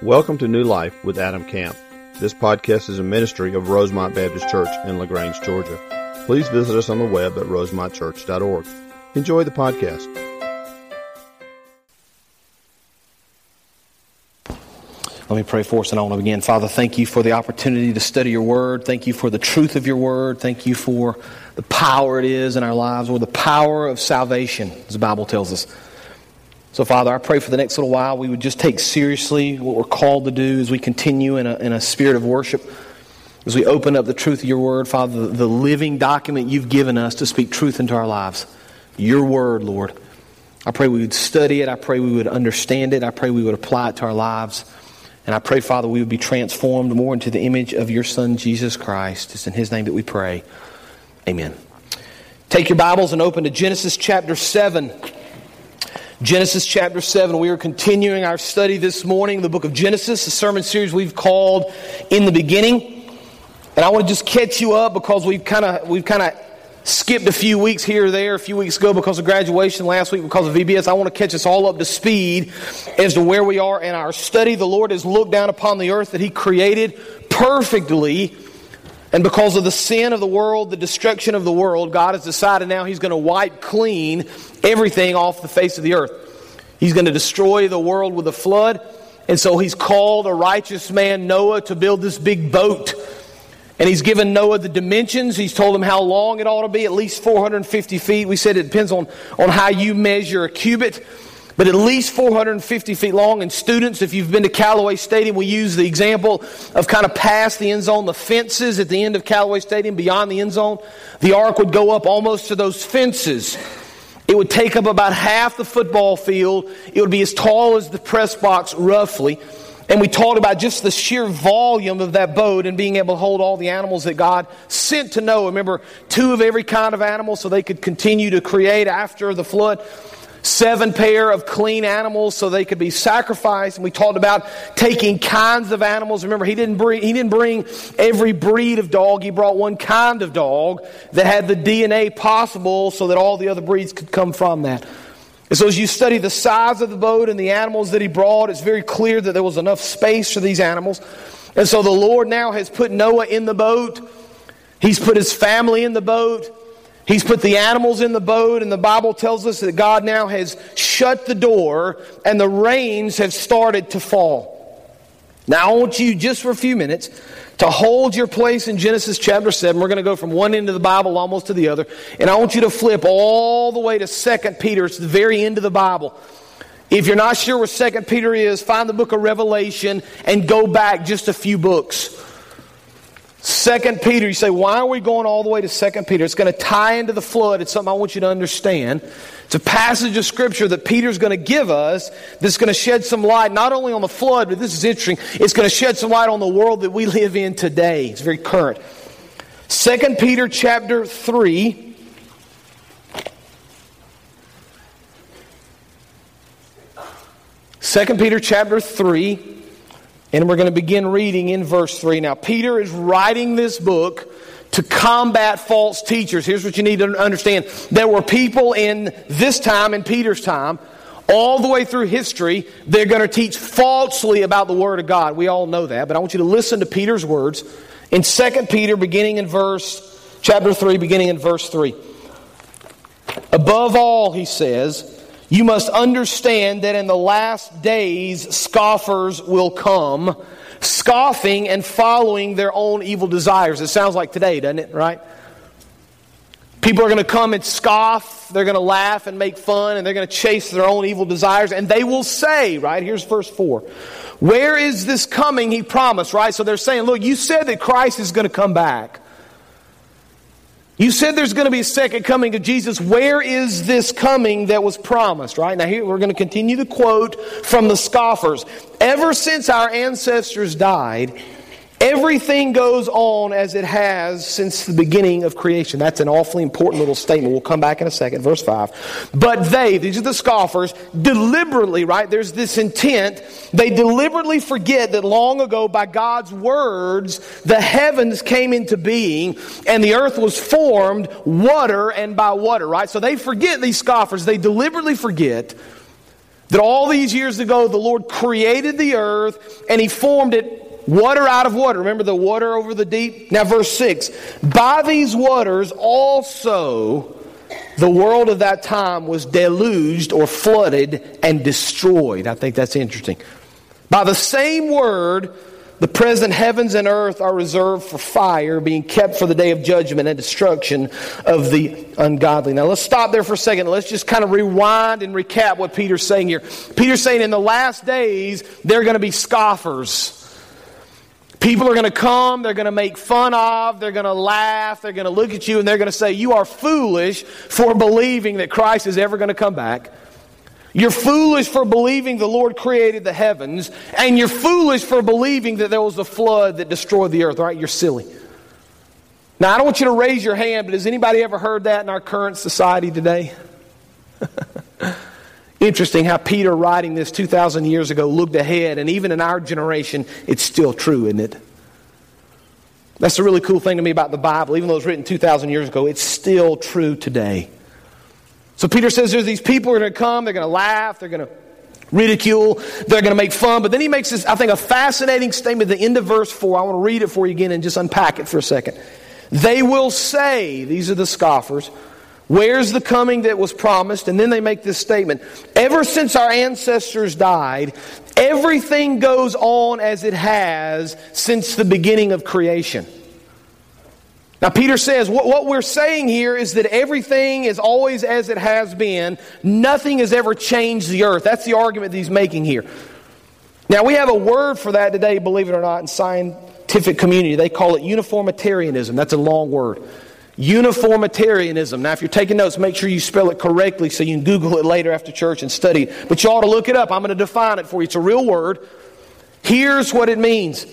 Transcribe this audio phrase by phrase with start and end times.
[0.00, 1.76] Welcome to New Life with Adam Camp.
[2.18, 6.24] This podcast is a ministry of Rosemont Baptist Church in LaGrange, Georgia.
[6.26, 8.66] Please visit us on the web at rosemontchurch.org.
[9.14, 10.08] Enjoy the podcast.
[15.28, 16.40] Let me pray for us and I want to begin.
[16.40, 18.84] Father, thank you for the opportunity to study your word.
[18.84, 20.40] Thank you for the truth of your word.
[20.40, 21.18] Thank you for
[21.54, 25.26] the power it is in our lives, or the power of salvation, as the Bible
[25.26, 25.66] tells us.
[26.72, 29.76] So, Father, I pray for the next little while we would just take seriously what
[29.76, 32.62] we're called to do as we continue in a, in a spirit of worship.
[33.44, 36.70] As we open up the truth of your word, Father, the, the living document you've
[36.70, 38.46] given us to speak truth into our lives.
[38.96, 39.92] Your word, Lord.
[40.64, 41.68] I pray we would study it.
[41.68, 43.04] I pray we would understand it.
[43.04, 44.64] I pray we would apply it to our lives.
[45.26, 48.38] And I pray, Father, we would be transformed more into the image of your Son,
[48.38, 49.34] Jesus Christ.
[49.34, 50.42] It's in his name that we pray.
[51.28, 51.54] Amen.
[52.48, 54.90] Take your Bibles and open to Genesis chapter 7.
[56.22, 57.36] Genesis chapter 7.
[57.36, 61.16] We are continuing our study this morning, the book of Genesis, a sermon series we've
[61.16, 61.64] called
[62.10, 63.10] In the Beginning.
[63.74, 66.34] And I want to just catch you up because we've kind of we've kind of
[66.84, 70.12] skipped a few weeks here or there, a few weeks ago because of graduation, last
[70.12, 70.86] week because of VBS.
[70.86, 72.52] I want to catch us all up to speed
[72.98, 74.54] as to where we are in our study.
[74.54, 78.36] The Lord has looked down upon the earth that He created perfectly.
[79.12, 82.24] And because of the sin of the world, the destruction of the world, God has
[82.24, 84.24] decided now He's going to wipe clean
[84.62, 86.21] everything off the face of the earth.
[86.82, 88.80] He's going to destroy the world with a flood.
[89.28, 92.94] And so He's called a righteous man, Noah, to build this big boat.
[93.78, 95.36] And He's given Noah the dimensions.
[95.36, 98.26] He's told him how long it ought to be, at least 450 feet.
[98.26, 99.06] We said it depends on,
[99.38, 101.06] on how you measure a cubit
[101.54, 103.42] but at least 450 feet long.
[103.42, 106.42] And students, if you've been to Callaway Stadium, we use the example
[106.74, 109.94] of kind of past the end zone, the fences at the end of Callaway Stadium,
[109.94, 110.78] beyond the end zone.
[111.20, 113.58] The ark would go up almost to those fences.
[114.32, 116.70] It would take up about half the football field.
[116.94, 119.38] It would be as tall as the press box, roughly.
[119.90, 123.18] And we talked about just the sheer volume of that boat and being able to
[123.18, 125.48] hold all the animals that God sent to Noah.
[125.48, 129.44] Remember, two of every kind of animal so they could continue to create after the
[129.44, 129.84] flood
[130.42, 133.78] seven pair of clean animals so they could be sacrificed.
[133.78, 136.24] And we talked about taking kinds of animals.
[136.24, 137.64] Remember, he didn't bring, he didn't bring
[137.98, 139.22] every breed of dog.
[139.22, 143.48] He brought one kind of dog that had the DNA possible so that all the
[143.48, 144.84] other breeds could come from that.
[145.48, 148.08] And so as you study the size of the boat and the animals that he
[148.08, 151.00] brought, it's very clear that there was enough space for these animals.
[151.54, 154.00] And so the Lord now has put Noah in the boat.
[154.80, 156.46] He's put his family in the boat.
[157.06, 160.28] He's put the animals in the boat, and the Bible tells us that God now
[160.28, 164.52] has shut the door and the rains have started to fall.
[165.48, 167.10] Now, I want you just for a few minutes
[167.58, 169.80] to hold your place in Genesis chapter 7.
[169.80, 171.86] We're going to go from one end of the Bible almost to the other.
[172.20, 174.84] And I want you to flip all the way to 2 Peter.
[174.84, 176.16] It's the very end of the Bible.
[176.90, 180.66] If you're not sure where 2 Peter is, find the book of Revelation and go
[180.68, 182.10] back just a few books.
[183.42, 186.24] Second Peter, you say, why are we going all the way to Second Peter?
[186.24, 187.60] It's going to tie into the flood.
[187.60, 189.02] It's something I want you to understand.
[189.46, 193.04] It's a passage of scripture that Peter's going to give us that's going to shed
[193.04, 195.18] some light not only on the flood, but this is interesting.
[195.42, 198.10] It's going to shed some light on the world that we live in today.
[198.10, 198.78] It's very current.
[199.66, 201.96] Second Peter chapter 3.
[207.80, 209.51] Second Peter chapter 3
[210.32, 212.20] and we're going to begin reading in verse 3.
[212.20, 214.32] Now, Peter is writing this book
[214.72, 216.46] to combat false teachers.
[216.46, 220.78] Here's what you need to understand there were people in this time, in Peter's time,
[221.28, 225.36] all the way through history, they're going to teach falsely about the Word of God.
[225.36, 227.64] We all know that, but I want you to listen to Peter's words
[228.10, 231.94] in 2 Peter, beginning in verse, chapter 3, beginning in verse 3.
[233.52, 235.21] Above all, he says,
[235.52, 240.34] you must understand that in the last days, scoffers will come,
[240.80, 243.82] scoffing and following their own evil desires.
[243.82, 244.94] It sounds like today, doesn't it?
[244.94, 245.20] Right?
[246.80, 248.48] People are going to come and scoff.
[248.48, 251.26] They're going to laugh and make fun, and they're going to chase their own evil
[251.26, 251.70] desires.
[251.70, 253.02] And they will say, right?
[253.02, 253.80] Here's verse 4.
[254.40, 256.54] Where is this coming he promised, right?
[256.54, 259.20] So they're saying, look, you said that Christ is going to come back.
[260.98, 263.00] You said there's going to be a second coming of Jesus.
[263.00, 265.56] Where is this coming that was promised?
[265.56, 265.76] Right?
[265.76, 268.66] Now, here we're going to continue the quote from the scoffers.
[269.00, 271.40] Ever since our ancestors died,
[272.02, 276.00] Everything goes on as it has since the beginning of creation.
[276.00, 277.52] That's an awfully important little statement.
[277.52, 278.42] We'll come back in a second.
[278.42, 279.30] Verse 5.
[279.32, 282.28] But they, these are the scoffers, deliberately, right?
[282.28, 283.40] There's this intent.
[283.72, 289.56] They deliberately forget that long ago, by God's words, the heavens came into being
[289.86, 293.08] and the earth was formed water and by water, right?
[293.08, 295.72] So they forget, these scoffers, they deliberately forget
[296.70, 301.46] That all these years ago, the Lord created the earth and He formed it water
[301.46, 301.98] out of water.
[301.98, 303.50] Remember the water over the deep?
[303.52, 304.30] Now, verse 6
[304.62, 307.36] By these waters also
[307.98, 312.46] the world of that time was deluged or flooded and destroyed.
[312.46, 313.36] I think that's interesting.
[314.08, 315.54] By the same word,
[316.00, 319.84] the present heavens and earth are reserved for fire, being kept for the day of
[319.84, 321.10] judgment and destruction
[321.46, 322.72] of the ungodly.
[322.72, 323.86] Now let's stop there for a second.
[323.86, 326.60] Let's just kind of rewind and recap what Peter's saying here.
[326.96, 330.41] Peter's saying in the last days, there are going to be scoffers.
[331.62, 335.00] People are going to come, they're going to make fun of, they're going to laugh,
[335.00, 337.94] they're going to look at you, and they're going to say, You are foolish for
[337.94, 340.10] believing that Christ is ever going to come back.
[340.92, 345.88] You're foolish for believing the Lord created the heavens, and you're foolish for believing that
[345.88, 347.78] there was a flood that destroyed the earth, right?
[347.78, 348.26] You're silly.
[349.60, 352.00] Now, I don't want you to raise your hand, but has anybody ever heard that
[352.00, 353.54] in our current society today?
[355.82, 360.26] Interesting how Peter, writing this 2,000 years ago, looked ahead, and even in our generation,
[360.46, 361.56] it's still true, isn't it?
[363.18, 364.76] That's the really cool thing to me about the Bible.
[364.76, 367.68] Even though it was written 2,000 years ago, it's still true today.
[368.76, 371.18] So Peter says there's these people who are going to come, they're going to laugh,
[371.18, 371.52] they're going to
[372.12, 372.76] ridicule,
[373.08, 373.82] they're going to make fun.
[373.82, 376.52] But then he makes this, I think, a fascinating statement at the end of verse
[376.52, 376.78] 4.
[376.78, 379.00] I want to read it for you again and just unpack it for a second.
[379.50, 381.90] They will say, these are the scoffers,
[382.52, 384.28] where's the coming that was promised?
[384.28, 385.42] And then they make this statement
[385.74, 387.94] Ever since our ancestors died,
[388.36, 393.06] everything goes on as it has since the beginning of creation.
[394.60, 398.58] Now, Peter says what, what, we're saying here is that everything is always as it
[398.58, 399.38] has been.
[399.64, 401.42] Nothing has ever changed the earth.
[401.42, 402.84] That's the argument that he's making here.
[403.88, 407.56] Now, we have a word for that today, believe it or not, in scientific community.
[407.56, 409.16] They call it uniformitarianism.
[409.16, 410.00] That's a long word.
[410.56, 412.02] Uniformitarianism.
[412.02, 414.76] Now, if you're taking notes, make sure you spell it correctly so you can Google
[414.78, 416.10] it later after church and study.
[416.28, 417.10] But you ought to look it up.
[417.10, 418.04] I'm going to define it for you.
[418.04, 418.86] It's a real word.
[419.62, 420.86] Here's what it means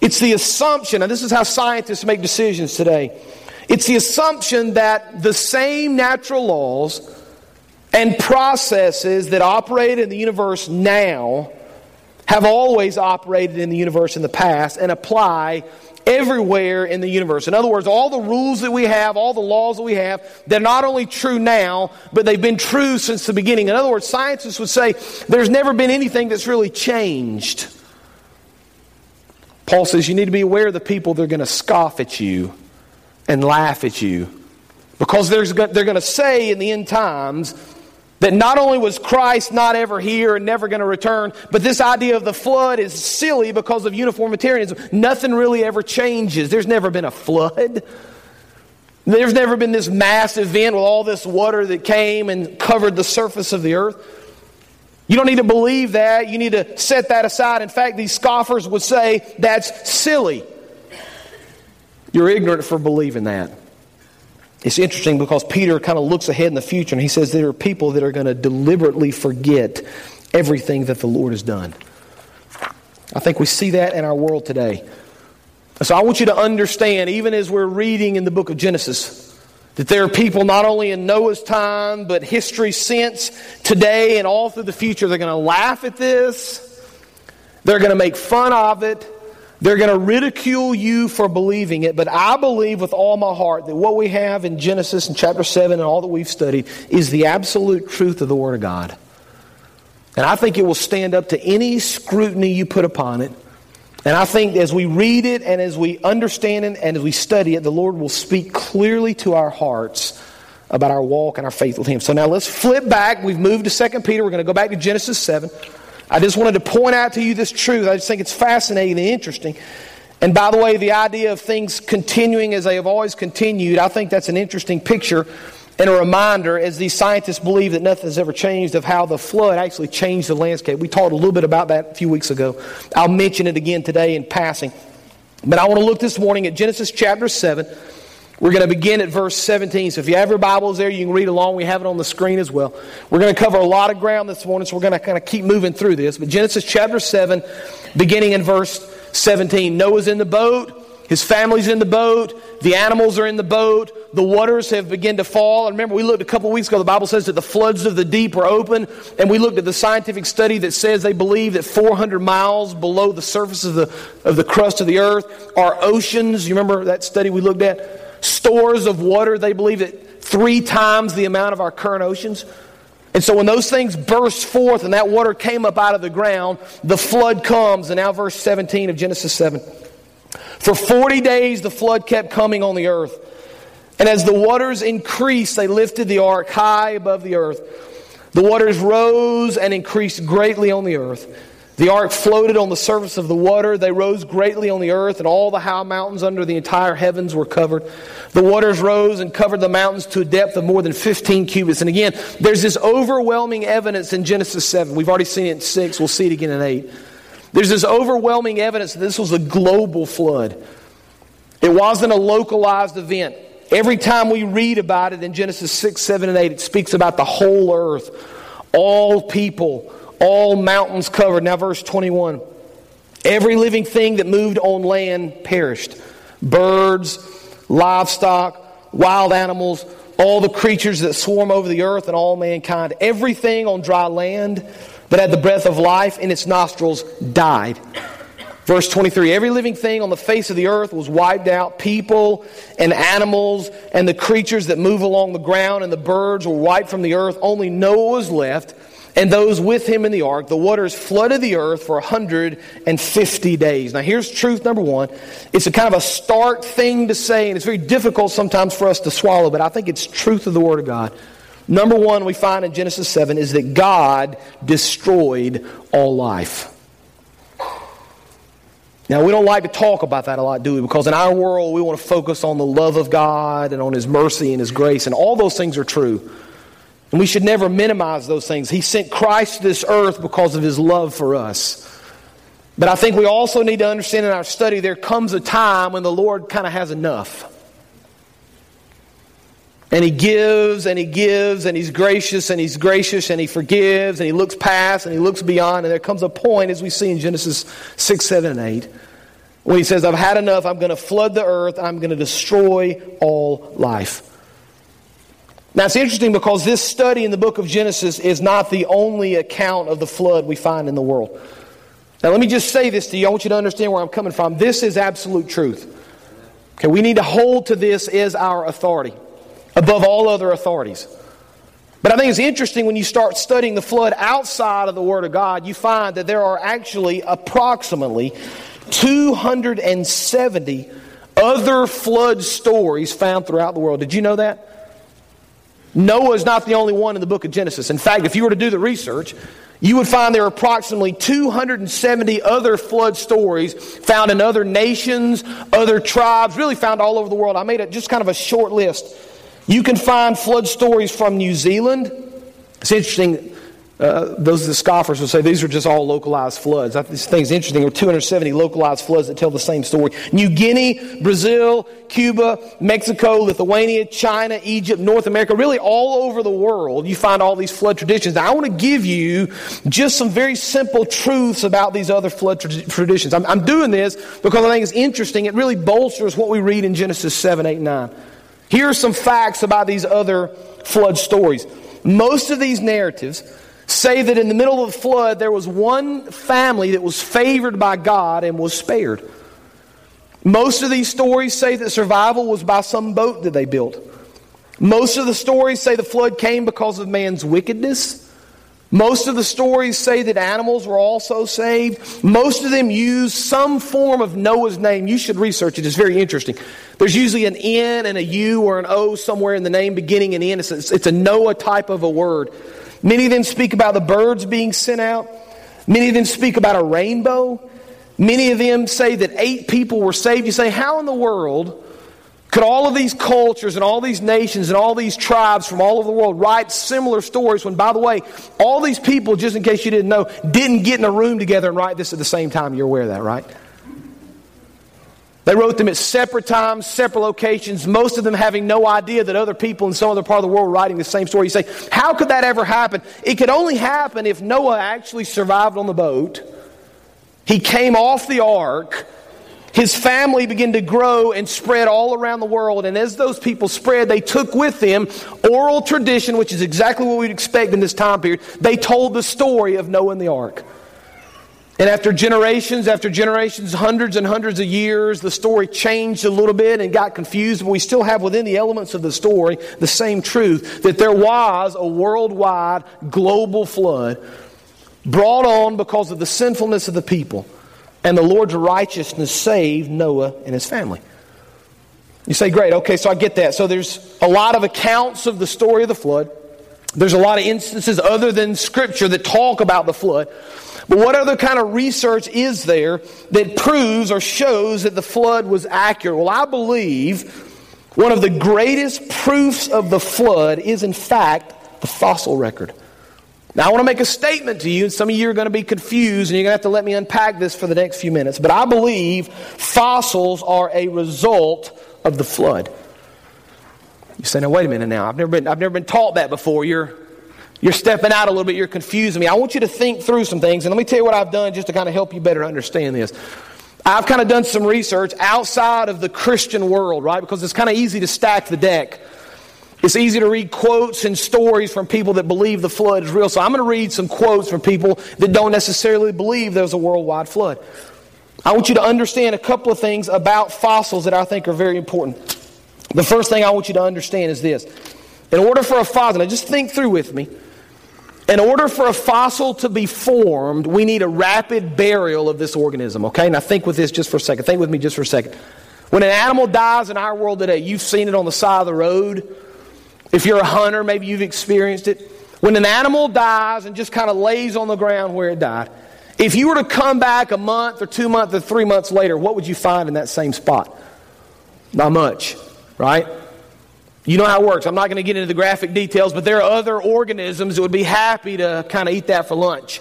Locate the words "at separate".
435.88-436.46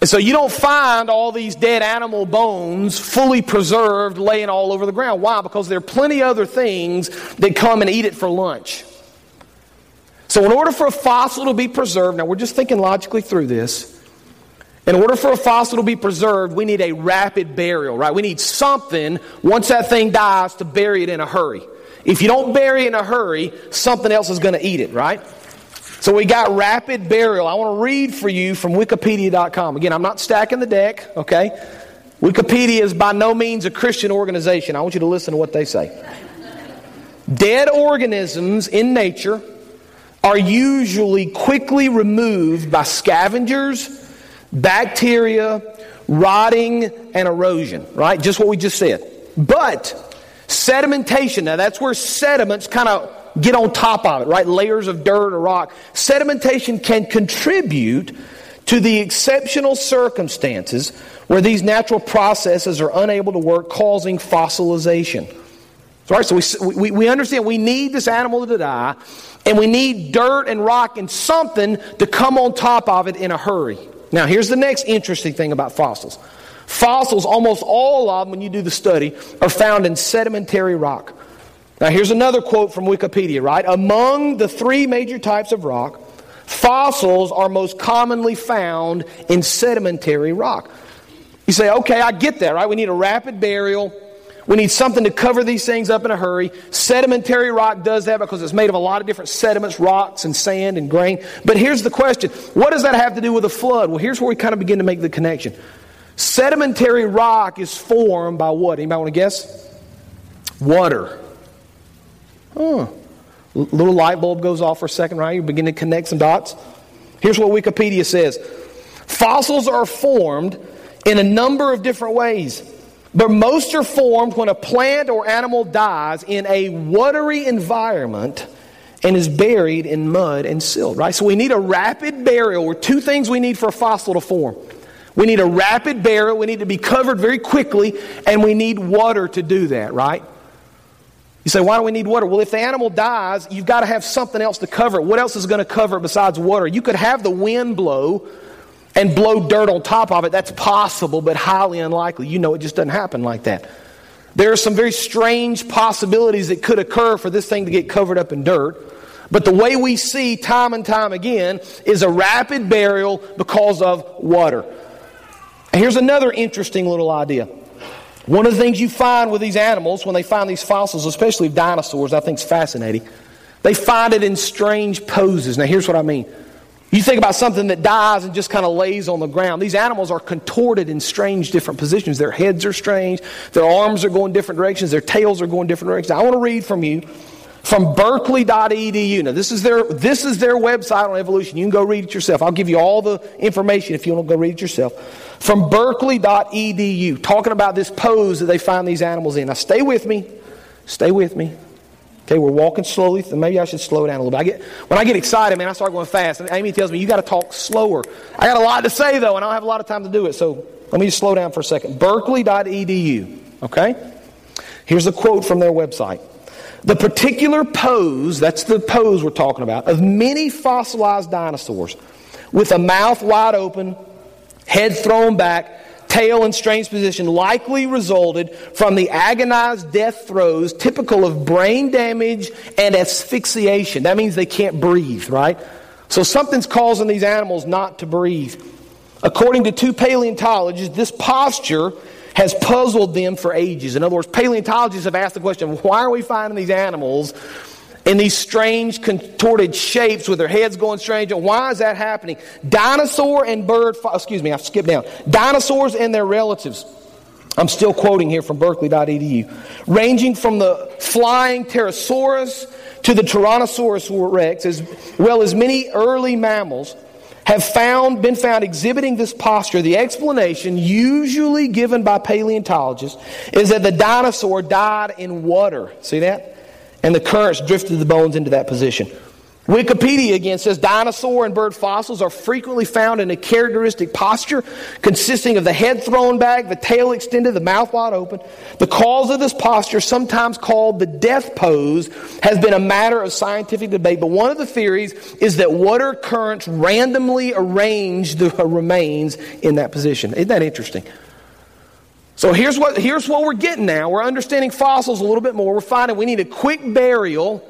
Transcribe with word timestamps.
And 0.00 0.08
so 0.08 0.16
you 0.16 0.32
don't 0.32 0.52
find 0.52 1.10
all 1.10 1.30
these 1.32 1.54
dead 1.56 1.82
animal 1.82 2.24
bones 2.24 2.98
fully 2.98 3.42
preserved 3.42 4.18
laying 4.18 4.48
all 4.48 4.72
over 4.72 4.86
the 4.86 4.92
ground. 4.92 5.20
Why? 5.20 5.42
Because 5.42 5.68
there 5.68 5.78
are 5.78 5.82
plenty 5.82 6.22
other 6.22 6.46
things 6.46 7.08
that 7.36 7.54
come 7.54 7.82
and 7.82 7.90
eat 7.90 8.04
it 8.04 8.14
for 8.14 8.28
lunch. 8.28 8.84
So, 10.28 10.44
in 10.44 10.52
order 10.52 10.70
for 10.70 10.86
a 10.86 10.92
fossil 10.92 11.46
to 11.46 11.54
be 11.54 11.66
preserved, 11.66 12.16
now 12.16 12.24
we're 12.24 12.36
just 12.36 12.54
thinking 12.54 12.78
logically 12.78 13.20
through 13.20 13.48
this. 13.48 14.00
In 14.86 14.94
order 14.94 15.16
for 15.16 15.32
a 15.32 15.36
fossil 15.36 15.78
to 15.78 15.82
be 15.82 15.96
preserved, 15.96 16.54
we 16.54 16.64
need 16.64 16.80
a 16.80 16.92
rapid 16.92 17.56
burial, 17.56 17.98
right? 17.98 18.14
We 18.14 18.22
need 18.22 18.38
something, 18.40 19.18
once 19.42 19.68
that 19.68 19.90
thing 19.90 20.12
dies, 20.12 20.54
to 20.54 20.64
bury 20.64 21.02
it 21.02 21.08
in 21.08 21.20
a 21.20 21.26
hurry. 21.26 21.62
If 22.04 22.22
you 22.22 22.28
don't 22.28 22.52
bury 22.52 22.86
in 22.86 22.94
a 22.94 23.04
hurry, 23.04 23.52
something 23.70 24.10
else 24.10 24.30
is 24.30 24.38
going 24.38 24.54
to 24.54 24.66
eat 24.66 24.80
it, 24.80 24.92
right? 24.92 25.20
So 26.00 26.14
we 26.14 26.24
got 26.24 26.56
rapid 26.56 27.08
burial. 27.08 27.46
I 27.46 27.54
want 27.54 27.76
to 27.76 27.82
read 27.82 28.14
for 28.14 28.28
you 28.28 28.54
from 28.54 28.72
Wikipedia.com. 28.72 29.76
Again, 29.76 29.92
I'm 29.92 30.00
not 30.00 30.18
stacking 30.18 30.58
the 30.58 30.66
deck, 30.66 31.14
okay? 31.16 31.50
Wikipedia 32.22 32.80
is 32.80 32.94
by 32.94 33.12
no 33.12 33.34
means 33.34 33.66
a 33.66 33.70
Christian 33.70 34.10
organization. 34.10 34.76
I 34.76 34.80
want 34.80 34.94
you 34.94 35.00
to 35.00 35.06
listen 35.06 35.32
to 35.32 35.38
what 35.38 35.52
they 35.52 35.66
say. 35.66 35.90
Dead 37.32 37.68
organisms 37.68 38.66
in 38.66 38.94
nature 38.94 39.42
are 40.24 40.38
usually 40.38 41.26
quickly 41.26 41.88
removed 41.88 42.70
by 42.70 42.82
scavengers, 42.82 43.88
bacteria, 44.52 45.62
rotting, 46.08 46.84
and 47.14 47.28
erosion, 47.28 47.86
right? 47.94 48.20
Just 48.20 48.38
what 48.38 48.48
we 48.48 48.56
just 48.56 48.78
said. 48.78 49.02
But 49.36 50.09
Sedimentation, 50.50 51.44
now 51.44 51.54
that's 51.54 51.80
where 51.80 51.94
sediments 51.94 52.66
kind 52.66 52.88
of 52.88 53.16
get 53.40 53.54
on 53.54 53.72
top 53.72 54.04
of 54.04 54.22
it, 54.22 54.24
right? 54.26 54.48
Layers 54.48 54.88
of 54.88 55.04
dirt 55.04 55.32
or 55.32 55.38
rock. 55.38 55.72
Sedimentation 55.92 56.82
can 56.82 57.06
contribute 57.06 58.16
to 58.66 58.80
the 58.80 58.98
exceptional 58.98 59.76
circumstances 59.76 60.90
where 61.28 61.40
these 61.40 61.62
natural 61.62 62.00
processes 62.00 62.80
are 62.80 62.90
unable 62.92 63.32
to 63.32 63.38
work, 63.38 63.68
causing 63.68 64.18
fossilization. 64.18 65.32
All 66.10 66.16
right, 66.16 66.26
so 66.26 66.34
we, 66.66 66.74
we, 66.74 66.90
we 66.90 67.08
understand 67.08 67.44
we 67.44 67.56
need 67.56 67.92
this 67.92 68.08
animal 68.08 68.44
to 68.44 68.58
die, 68.58 68.96
and 69.46 69.56
we 69.56 69.68
need 69.68 70.10
dirt 70.10 70.48
and 70.48 70.64
rock 70.64 70.98
and 70.98 71.08
something 71.08 71.78
to 72.00 72.06
come 72.08 72.36
on 72.38 72.54
top 72.54 72.88
of 72.88 73.06
it 73.06 73.14
in 73.14 73.30
a 73.30 73.36
hurry. 73.36 73.78
Now, 74.10 74.26
here's 74.26 74.48
the 74.48 74.56
next 74.56 74.86
interesting 74.86 75.32
thing 75.32 75.52
about 75.52 75.70
fossils. 75.70 76.18
Fossils, 76.70 77.26
almost 77.26 77.64
all 77.66 78.08
of 78.08 78.26
them, 78.26 78.30
when 78.30 78.40
you 78.40 78.48
do 78.48 78.62
the 78.62 78.70
study, 78.70 79.12
are 79.42 79.50
found 79.50 79.86
in 79.86 79.96
sedimentary 79.96 80.76
rock. 80.76 81.12
Now, 81.80 81.90
here's 81.90 82.12
another 82.12 82.40
quote 82.40 82.72
from 82.72 82.84
Wikipedia, 82.84 83.42
right? 83.42 83.64
Among 83.66 84.36
the 84.36 84.46
three 84.46 84.86
major 84.86 85.18
types 85.18 85.50
of 85.50 85.64
rock, 85.64 86.00
fossils 86.46 87.32
are 87.32 87.48
most 87.48 87.76
commonly 87.76 88.36
found 88.36 89.04
in 89.28 89.42
sedimentary 89.42 90.32
rock. 90.32 90.70
You 91.48 91.52
say, 91.52 91.70
okay, 91.70 92.00
I 92.00 92.12
get 92.12 92.38
that, 92.38 92.54
right? 92.54 92.68
We 92.68 92.76
need 92.76 92.88
a 92.88 92.92
rapid 92.92 93.40
burial. 93.40 93.92
We 94.46 94.56
need 94.56 94.70
something 94.70 95.02
to 95.04 95.10
cover 95.10 95.42
these 95.42 95.66
things 95.66 95.90
up 95.90 96.04
in 96.04 96.12
a 96.12 96.16
hurry. 96.16 96.52
Sedimentary 96.70 97.50
rock 97.50 97.82
does 97.82 98.04
that 98.04 98.20
because 98.20 98.42
it's 98.42 98.52
made 98.52 98.68
of 98.68 98.76
a 98.76 98.78
lot 98.78 99.00
of 99.00 99.08
different 99.08 99.28
sediments, 99.28 99.80
rocks, 99.80 100.24
and 100.24 100.34
sand 100.36 100.78
and 100.78 100.88
grain. 100.88 101.22
But 101.44 101.56
here's 101.56 101.82
the 101.82 101.90
question 101.90 102.30
what 102.54 102.70
does 102.70 102.84
that 102.84 102.94
have 102.94 103.16
to 103.16 103.20
do 103.20 103.32
with 103.32 103.44
a 103.44 103.50
flood? 103.50 103.90
Well, 103.90 103.98
here's 103.98 104.20
where 104.20 104.28
we 104.28 104.36
kind 104.36 104.52
of 104.52 104.60
begin 104.60 104.78
to 104.78 104.84
make 104.84 105.00
the 105.00 105.10
connection. 105.10 105.52
Sedimentary 106.20 107.06
rock 107.06 107.58
is 107.58 107.74
formed 107.74 108.36
by 108.36 108.50
what? 108.50 108.78
Anybody 108.78 108.98
want 108.98 109.06
to 109.06 109.18
guess? 109.18 109.74
Water. 110.60 111.18
Huh. 112.52 112.88
Little 113.54 113.94
light 113.94 114.20
bulb 114.20 114.42
goes 114.42 114.60
off 114.60 114.80
for 114.80 114.84
a 114.84 114.88
second, 114.88 115.16
right? 115.16 115.32
You 115.32 115.42
begin 115.42 115.64
to 115.64 115.72
connect 115.72 116.08
some 116.08 116.18
dots. 116.18 116.54
Here's 117.22 117.38
what 117.38 117.48
Wikipedia 117.48 118.04
says 118.04 118.36
Fossils 119.06 119.66
are 119.66 119.86
formed 119.86 120.58
in 121.06 121.18
a 121.18 121.22
number 121.22 121.72
of 121.72 121.82
different 121.82 122.14
ways, 122.14 122.70
but 123.14 123.30
most 123.30 123.74
are 123.74 123.82
formed 123.82 124.36
when 124.36 124.50
a 124.50 124.54
plant 124.54 125.08
or 125.08 125.26
animal 125.26 125.64
dies 125.64 126.22
in 126.22 126.46
a 126.48 126.68
watery 126.68 127.46
environment 127.46 128.46
and 129.02 129.16
is 129.16 129.26
buried 129.26 129.86
in 129.86 130.12
mud 130.12 130.44
and 130.44 130.62
silt, 130.62 130.98
right? 130.98 131.14
So 131.14 131.24
we 131.24 131.34
need 131.34 131.50
a 131.50 131.58
rapid 131.58 132.26
burial. 132.26 132.66
Where 132.66 132.74
two 132.74 133.00
things 133.00 133.30
we 133.30 133.40
need 133.40 133.56
for 133.56 133.70
a 133.70 133.72
fossil 133.72 134.12
to 134.12 134.20
form 134.20 134.56
we 135.16 135.26
need 135.26 135.40
a 135.40 135.46
rapid 135.46 136.02
burial. 136.02 136.38
We 136.38 136.46
need 136.46 136.60
to 136.60 136.66
be 136.66 136.78
covered 136.78 137.18
very 137.18 137.38
quickly, 137.38 137.98
and 138.26 138.42
we 138.42 138.54
need 138.54 138.78
water 138.78 139.28
to 139.28 139.42
do 139.42 139.68
that, 139.68 139.92
right? 139.92 140.22
You 141.44 141.48
say, 141.50 141.60
why 141.60 141.78
do 141.78 141.82
we 141.82 141.90
need 141.90 142.06
water? 142.06 142.26
Well, 142.26 142.40
if 142.40 142.50
the 142.50 142.58
animal 142.58 142.90
dies, 142.90 143.48
you've 143.50 143.66
got 143.66 143.80
to 143.80 143.86
have 143.86 144.04
something 144.04 144.40
else 144.40 144.58
to 144.58 144.66
cover 144.66 144.98
it. 144.98 145.04
What 145.04 145.18
else 145.18 145.36
is 145.36 145.46
going 145.46 145.58
to 145.58 145.64
cover 145.64 145.96
it 145.96 146.00
besides 146.00 146.38
water? 146.38 146.66
You 146.66 146.82
could 146.82 146.96
have 146.96 147.22
the 147.22 147.30
wind 147.30 147.76
blow 147.76 148.28
and 148.94 149.14
blow 149.14 149.48
dirt 149.48 149.68
on 149.68 149.82
top 149.82 150.12
of 150.12 150.24
it. 150.24 150.32
That's 150.32 150.52
possible, 150.52 151.22
but 151.22 151.36
highly 151.36 151.78
unlikely. 151.80 152.28
You 152.28 152.38
know 152.38 152.54
it 152.54 152.58
just 152.58 152.76
doesn't 152.76 152.90
happen 152.90 153.22
like 153.22 153.44
that. 153.44 153.70
There 154.36 154.52
are 154.52 154.56
some 154.56 154.74
very 154.74 154.92
strange 154.92 155.66
possibilities 155.68 156.48
that 156.48 156.62
could 156.62 156.78
occur 156.78 157.16
for 157.16 157.30
this 157.30 157.48
thing 157.48 157.64
to 157.64 157.70
get 157.70 157.88
covered 157.88 158.18
up 158.18 158.32
in 158.32 158.44
dirt. 158.44 158.76
But 159.30 159.44
the 159.44 159.54
way 159.54 159.76
we 159.76 159.96
see 159.96 160.36
time 160.36 160.74
and 160.74 160.84
time 160.84 161.12
again 161.12 161.60
is 161.86 162.02
a 162.02 162.08
rapid 162.08 162.68
burial 162.68 163.18
because 163.38 163.80
of 163.80 164.04
water. 164.18 164.64
Here's 165.72 165.96
another 165.96 166.32
interesting 166.32 166.86
little 166.86 167.10
idea. 167.10 167.46
One 168.26 168.46
of 168.46 168.52
the 168.54 168.58
things 168.58 168.80
you 168.80 168.88
find 168.88 169.30
with 169.30 169.40
these 169.40 169.56
animals 169.56 170.04
when 170.04 170.14
they 170.14 170.22
find 170.22 170.48
these 170.48 170.62
fossils, 170.62 171.06
especially 171.06 171.48
of 171.48 171.54
dinosaurs, 171.54 172.12
I 172.12 172.20
think 172.20 172.38
is 172.38 172.44
fascinating. 172.44 173.08
They 173.62 173.74
find 173.74 174.12
it 174.12 174.22
in 174.22 174.36
strange 174.36 175.06
poses. 175.06 175.58
Now, 175.58 175.64
here's 175.64 175.86
what 175.86 175.96
I 175.96 176.02
mean. 176.02 176.26
You 176.90 177.02
think 177.02 177.18
about 177.18 177.36
something 177.36 177.68
that 177.68 177.82
dies 177.82 178.24
and 178.24 178.34
just 178.34 178.50
kind 178.50 178.66
of 178.66 178.72
lays 178.72 179.08
on 179.08 179.20
the 179.20 179.28
ground. 179.28 179.62
These 179.62 179.76
animals 179.76 180.10
are 180.10 180.18
contorted 180.18 180.88
in 180.88 180.98
strange 180.98 181.52
different 181.52 181.78
positions. 181.78 182.18
Their 182.18 182.32
heads 182.32 182.64
are 182.64 182.72
strange, 182.72 183.20
their 183.52 183.64
arms 183.64 184.04
are 184.04 184.10
going 184.10 184.32
different 184.32 184.56
directions, 184.58 184.90
their 184.90 185.00
tails 185.00 185.40
are 185.40 185.46
going 185.46 185.68
different 185.68 185.90
directions. 185.90 186.10
I 186.10 186.22
want 186.22 186.34
to 186.34 186.40
read 186.40 186.64
from 186.64 186.82
you 186.82 187.02
from 187.62 187.94
berkeley.edu. 187.94 189.22
Now, 189.22 189.32
this 189.32 189.52
is, 189.52 189.62
their, 189.62 189.84
this 189.84 190.24
is 190.24 190.38
their 190.38 190.56
website 190.56 191.08
on 191.08 191.16
evolution. 191.16 191.58
You 191.58 191.64
can 191.64 191.70
go 191.70 191.84
read 191.84 192.04
it 192.04 192.14
yourself. 192.14 192.42
I'll 192.42 192.50
give 192.50 192.68
you 192.68 192.78
all 192.78 193.02
the 193.02 193.20
information 193.38 193.94
if 193.94 194.06
you 194.06 194.14
want 194.14 194.26
to 194.28 194.34
go 194.34 194.40
read 194.40 194.54
it 194.54 194.60
yourself. 194.60 195.29
From 195.40 195.68
berkeley.edu, 195.68 197.22
talking 197.22 197.52
about 197.52 197.74
this 197.74 197.90
pose 197.90 198.40
that 198.40 198.46
they 198.46 198.58
find 198.58 198.86
these 198.86 199.02
animals 199.02 199.36
in. 199.36 199.48
Now, 199.48 199.54
stay 199.54 199.82
with 199.82 200.06
me. 200.06 200.30
Stay 200.86 201.10
with 201.10 201.34
me. 201.34 201.56
Okay, 202.26 202.38
we're 202.38 202.52
walking 202.52 202.84
slowly. 202.84 203.24
Maybe 203.32 203.58
I 203.58 203.64
should 203.64 203.80
slow 203.80 204.06
down 204.06 204.20
a 204.20 204.22
little 204.22 204.30
bit. 204.30 204.36
I 204.38 204.44
get, 204.44 204.62
when 204.88 205.00
I 205.00 205.04
get 205.04 205.16
excited, 205.16 205.58
man, 205.58 205.66
I 205.68 205.72
start 205.72 205.92
going 205.92 206.06
fast. 206.06 206.40
And 206.40 206.48
Amy 206.52 206.70
tells 206.70 206.92
me, 206.92 206.98
you 206.98 207.06
got 207.08 207.16
to 207.16 207.22
talk 207.22 207.52
slower. 207.52 208.04
I 208.38 208.46
got 208.46 208.58
a 208.58 208.60
lot 208.60 208.84
to 208.84 208.90
say, 208.90 209.18
though, 209.18 209.34
and 209.34 209.44
I 209.44 209.48
don't 209.48 209.54
have 209.54 209.62
a 209.64 209.66
lot 209.66 209.80
of 209.80 209.86
time 209.86 210.04
to 210.04 210.10
do 210.10 210.26
it. 210.26 210.34
So 210.34 210.64
let 210.92 211.00
me 211.00 211.06
just 211.06 211.18
slow 211.18 211.34
down 211.34 211.52
for 211.52 211.60
a 211.60 211.64
second. 211.64 211.98
Berkeley.edu. 211.98 213.38
Okay? 213.62 214.12
Here's 214.84 215.06
a 215.06 215.12
quote 215.12 215.44
from 215.44 215.58
their 215.58 215.72
website. 215.72 216.20
The 216.84 216.96
particular 216.96 217.64
pose, 217.64 218.38
that's 218.38 218.64
the 218.64 218.78
pose 218.78 219.24
we're 219.24 219.30
talking 219.30 219.62
about, 219.62 219.88
of 219.88 220.00
many 220.00 220.50
fossilized 220.50 221.30
dinosaurs 221.30 221.96
with 222.52 222.72
a 222.72 222.78
mouth 222.78 223.22
wide 223.22 223.54
open, 223.54 223.96
head 224.70 224.96
thrown 224.96 225.36
back, 225.36 226.06
tail 226.06 226.44
in 226.44 226.52
strange 226.52 226.88
position 226.88 227.26
likely 227.26 227.86
resulted 227.86 228.54
from 228.54 228.94
the 228.94 229.10
agonized 229.10 229.90
death 229.92 230.28
throes 230.28 230.72
typical 230.72 231.24
of 231.24 231.44
brain 231.44 231.90
damage 231.90 232.50
and 232.78 232.94
asphyxiation. 232.94 234.04
That 234.04 234.16
means 234.16 234.36
they 234.36 234.46
can't 234.46 234.80
breathe, 234.80 235.28
right? 235.28 235.58
So 236.08 236.22
something's 236.22 236.68
causing 236.68 237.08
these 237.08 237.24
animals 237.24 237.66
not 237.66 237.98
to 237.98 238.06
breathe. 238.06 238.62
According 239.24 239.64
to 239.64 239.72
two 239.72 239.92
paleontologists, 239.92 240.96
this 240.96 241.10
posture 241.10 241.90
has 242.36 242.54
puzzled 242.54 243.12
them 243.12 243.34
for 243.34 243.52
ages. 243.52 243.96
In 243.96 244.04
other 244.04 244.14
words, 244.14 244.28
paleontologists 244.28 245.04
have 245.04 245.16
asked 245.16 245.34
the 245.34 245.40
question 245.40 245.68
why 245.78 245.98
are 245.98 246.10
we 246.10 246.22
finding 246.22 246.56
these 246.56 246.70
animals 246.70 247.34
in 248.06 248.16
these 248.16 248.36
strange 248.36 249.02
contorted 249.02 249.74
shapes 249.74 250.28
with 250.28 250.38
their 250.38 250.48
heads 250.48 250.76
going 250.76 250.98
strange. 250.98 251.32
And 251.32 251.42
why 251.42 251.70
is 251.70 251.78
that 251.78 251.96
happening? 251.96 252.38
Dinosaur 252.68 253.44
and 253.44 253.66
bird, 253.66 253.96
excuse 254.12 254.42
me, 254.42 254.52
I 254.52 254.56
skipped 254.56 254.88
down. 254.88 255.04
Dinosaurs 255.28 255.94
and 255.94 256.14
their 256.14 256.26
relatives. 256.26 256.84
I'm 257.56 257.68
still 257.68 257.92
quoting 257.92 258.30
here 258.30 258.42
from 258.42 258.58
berkeley.edu. 258.58 259.52
Ranging 259.86 260.34
from 260.34 260.58
the 260.58 260.94
flying 260.98 261.64
pterosaurus 261.64 263.02
to 263.02 263.14
the 263.14 263.22
Tyrannosaurus 263.22 264.08
rex, 264.32 264.64
as 264.64 264.82
well 265.18 265.42
as 265.42 265.54
many 265.54 265.90
early 265.90 266.36
mammals, 266.36 266.94
have 267.44 267.64
found, 267.64 268.22
been 268.22 268.36
found 268.36 268.62
exhibiting 268.62 269.16
this 269.16 269.34
posture. 269.34 269.82
The 269.82 269.96
explanation, 269.96 270.78
usually 270.78 271.68
given 271.68 272.02
by 272.02 272.18
paleontologists, 272.18 273.20
is 273.52 273.70
that 273.70 273.82
the 273.82 273.90
dinosaur 273.90 274.62
died 274.62 275.14
in 275.18 275.42
water. 275.42 275.92
See 276.00 276.20
that? 276.20 276.56
And 277.02 277.14
the 277.14 277.20
currents 277.20 277.60
drifted 277.60 277.96
the 277.96 278.04
bones 278.04 278.36
into 278.36 278.50
that 278.50 278.66
position. 278.66 279.08
Wikipedia 279.70 280.34
again 280.34 280.58
says 280.58 280.78
dinosaur 280.78 281.44
and 281.46 281.54
bird 281.54 281.76
fossils 281.76 282.20
are 282.22 282.30
frequently 282.30 282.84
found 282.84 283.20
in 283.20 283.30
a 283.30 283.36
characteristic 283.36 284.12
posture 284.12 284.64
consisting 285.00 285.56
of 285.56 285.62
the 285.62 285.72
head 285.72 286.02
thrown 286.02 286.38
back, 286.38 286.68
the 286.68 286.74
tail 286.74 287.12
extended, 287.12 287.54
the 287.54 287.60
mouth 287.60 287.92
wide 287.92 288.12
open. 288.12 288.40
The 288.78 288.88
cause 288.88 289.30
of 289.30 289.38
this 289.38 289.54
posture, 289.54 290.00
sometimes 290.00 290.58
called 290.58 290.98
the 290.98 291.06
death 291.06 291.54
pose, 291.54 292.08
has 292.42 292.58
been 292.58 292.72
a 292.72 292.80
matter 292.80 293.22
of 293.22 293.32
scientific 293.32 293.90
debate. 293.90 294.18
But 294.18 294.28
one 294.28 294.50
of 294.50 294.58
the 294.58 294.66
theories 294.66 295.12
is 295.36 295.58
that 295.58 295.72
water 295.72 296.14
currents 296.14 296.66
randomly 296.66 297.52
arrange 297.54 298.36
the 298.36 298.60
uh, 298.60 298.64
remains 298.64 299.36
in 299.36 299.76
that 299.76 299.92
position. 299.92 300.32
Isn't 300.32 300.48
that 300.48 300.62
interesting? 300.62 301.04
So 302.40 302.54
here's 302.54 302.78
what, 302.78 302.96
here's 302.96 303.28
what 303.28 303.42
we're 303.42 303.52
getting 303.52 303.84
now. 303.84 304.08
We're 304.08 304.24
understanding 304.24 304.70
fossils 304.70 305.20
a 305.20 305.24
little 305.24 305.42
bit 305.42 305.54
more. 305.54 305.74
We're 305.74 305.82
finding 305.82 306.16
we 306.16 306.24
need 306.24 306.40
a 306.40 306.46
quick 306.46 306.80
burial. 306.94 307.62